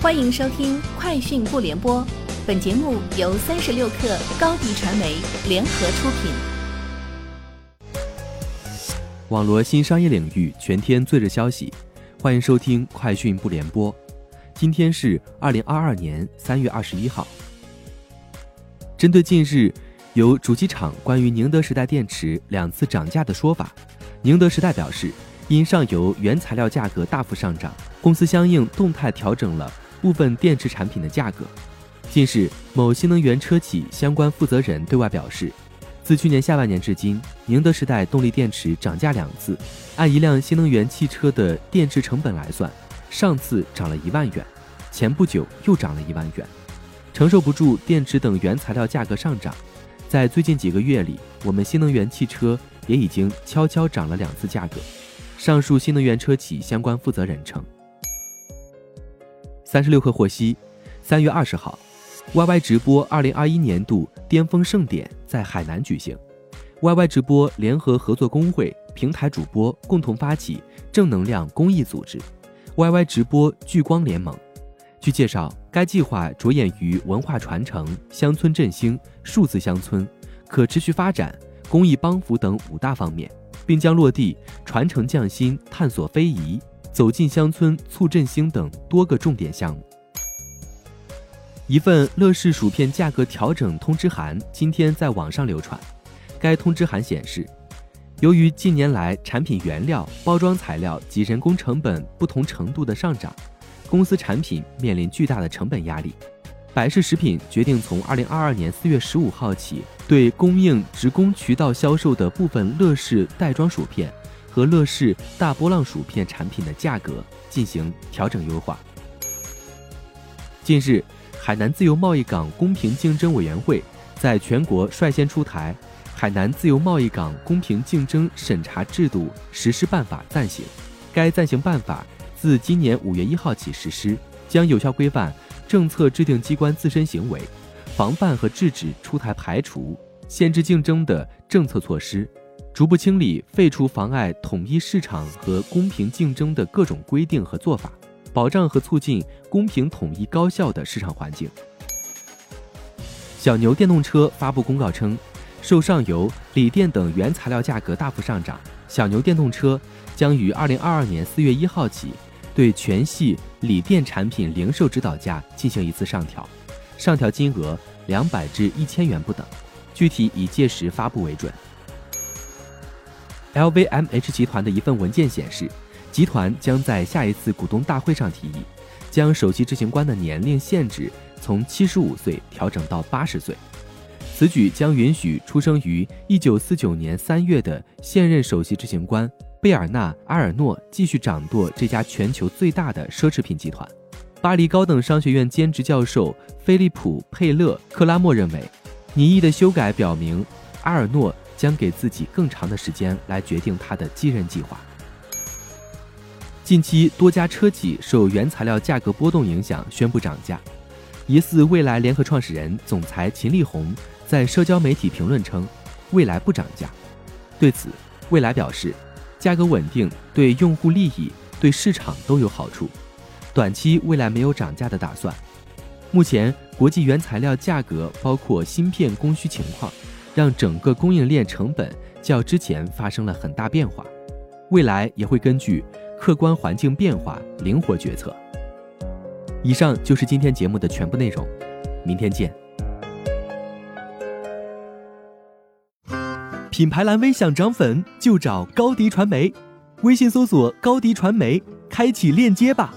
[0.00, 2.00] 欢迎收听《快讯不联播》，
[2.46, 5.16] 本节目由三十六克高低传媒
[5.48, 6.30] 联合出品。
[9.30, 11.72] 网络新商业领域全天最热消息，
[12.22, 13.92] 欢迎收听《快讯不联播》。
[14.54, 17.26] 今天是二零二二年三月二十一号。
[18.96, 19.74] 针对近日
[20.14, 23.74] 有主机厂关于宁德时代电池两次涨价的说法，
[24.22, 25.10] 宁德时代表示，
[25.48, 29.68] 因上游原材料价格大幅上涨，公司相应动态调整了。
[30.00, 31.44] 部分电池产品的价格。
[32.10, 35.52] 近日，某新能源车企相关负责人对外表示，
[36.02, 39.58] 自去年下半年至今，宁德时代动力电池涨价两次，
[39.96, 42.70] 按一辆新能源汽车的电池成本来算，
[43.10, 44.44] 上次涨了一万元，
[44.90, 46.46] 前不久又涨了一万元。
[47.12, 49.54] 承受不住电池等原材料价格上涨，
[50.08, 54.80] 在最近几个月里，我们新能源汽车也已经悄悄涨了两次价格。
[55.36, 57.62] 上述新能源车企相关负责人称。
[59.70, 60.56] 三十六氪获悉，
[61.02, 61.78] 三月二十号
[62.32, 66.16] ，YY 直播二零二一年度巅峰盛典在海南举行。
[66.80, 72.18] YY 直播联合合作工会、平台主播共同发起正能量公益组织
[72.76, 74.34] ——YY 直播聚光联盟。
[75.02, 80.08] 据介绍，该计划着眼于文化传承、乡村振兴、数字乡村、
[80.48, 81.38] 可持续发展、
[81.68, 83.30] 公益帮扶等五大方面，
[83.66, 86.58] 并将落地传承匠心、探索非遗。
[86.98, 89.88] 走进乡村促振兴等多个重点项目。
[91.68, 95.78] 一份乐事薯片价格调整通知函今天在网上流传。
[96.40, 97.48] 该通知函显示，
[98.18, 103.32] 由于近年来产品原料、包装材料及人工成本不同程度的上涨，
[103.88, 106.12] 公司产品面临巨大的成本压力。
[106.74, 114.12] 百事食品决定从二零二二年四月十五号起，对供应职工渠道销售的部分乐事袋装薯片。
[114.58, 118.76] 和乐事大波浪薯片产品的价格进行调整优化。
[120.64, 121.04] 近日，
[121.40, 123.84] 海南自由贸易港公平竞争委员会
[124.16, 125.72] 在全国率先出台
[126.12, 130.64] 《海南自由贸易港公平竞争审查制度实施办法（暂行）》。
[131.12, 132.04] 该暂行办法
[132.36, 134.16] 自今年五月一号起实施，
[134.48, 135.32] 将有效规范
[135.68, 137.40] 政策制定机关自身行为，
[137.96, 139.96] 防范和制止出台排除、
[140.26, 142.28] 限制竞争的政策措施。
[142.78, 147.90] 逐步清理、废除妨碍统一市场和公平竞争的各种规定和做法，
[148.32, 151.50] 保障和促进公平、统一、高效的市场环境。
[153.36, 155.18] 小牛电动车发布公告称，
[155.60, 159.80] 受上游、锂电等原材料价格大幅上涨，小牛电动车
[160.14, 162.12] 将于二零二二年四月一号起
[162.54, 166.48] 对全系锂电产品零售指导价进行一次上调，
[166.96, 169.44] 上调金额两百至一千元不等，
[169.92, 171.52] 具体以届时发布为准。
[173.54, 175.68] LVMH 集团的一份文件显示，
[176.12, 178.62] 集团将在下一次股东大会上提议，
[179.10, 181.10] 将首席执行官的年龄限制
[181.40, 183.56] 从七十五岁调整到八十岁。
[184.36, 189.28] 此举将允许出生于一九四九年三月的现任首席执行官
[189.60, 193.88] 贝尔纳·阿尔诺继续掌舵这家全球最大的奢侈品集团。
[194.40, 198.62] 巴黎高等商学院兼职教授菲利普·佩勒·克拉莫认为，
[199.14, 200.46] 拟议的修改表明
[200.82, 201.34] 阿尔诺。
[201.58, 204.80] 将给自己更长的时间来决定他的继任计划。
[206.64, 210.60] 近期多家车企受原材料价格波动影响宣布涨价，
[211.26, 213.94] 疑似蔚来联合创始人、总裁秦力红
[214.26, 215.66] 在社交媒体评论称，
[216.12, 216.88] 蔚来不涨价。
[217.58, 217.88] 对此，
[218.30, 218.94] 蔚来表示，
[219.38, 222.88] 价格稳定对用户利益、对市场都有好处，
[223.52, 225.34] 短期蔚来没有涨价的打算。
[226.10, 229.90] 目前国际原材料价格包括芯片供需情况。
[230.38, 231.90] 让整个供应链成本
[232.22, 234.06] 较之前发生了很大变化，
[234.70, 235.84] 未来也会根据
[236.16, 238.32] 客观环境变化灵活决策。
[239.64, 241.44] 以上就是今天节目的全部内容，
[242.04, 242.54] 明天见。
[246.70, 249.52] 品牌蓝 V 想涨粉就找高迪传媒，
[250.02, 251.60] 微信搜索高迪传媒，
[251.90, 252.94] 开启链接吧。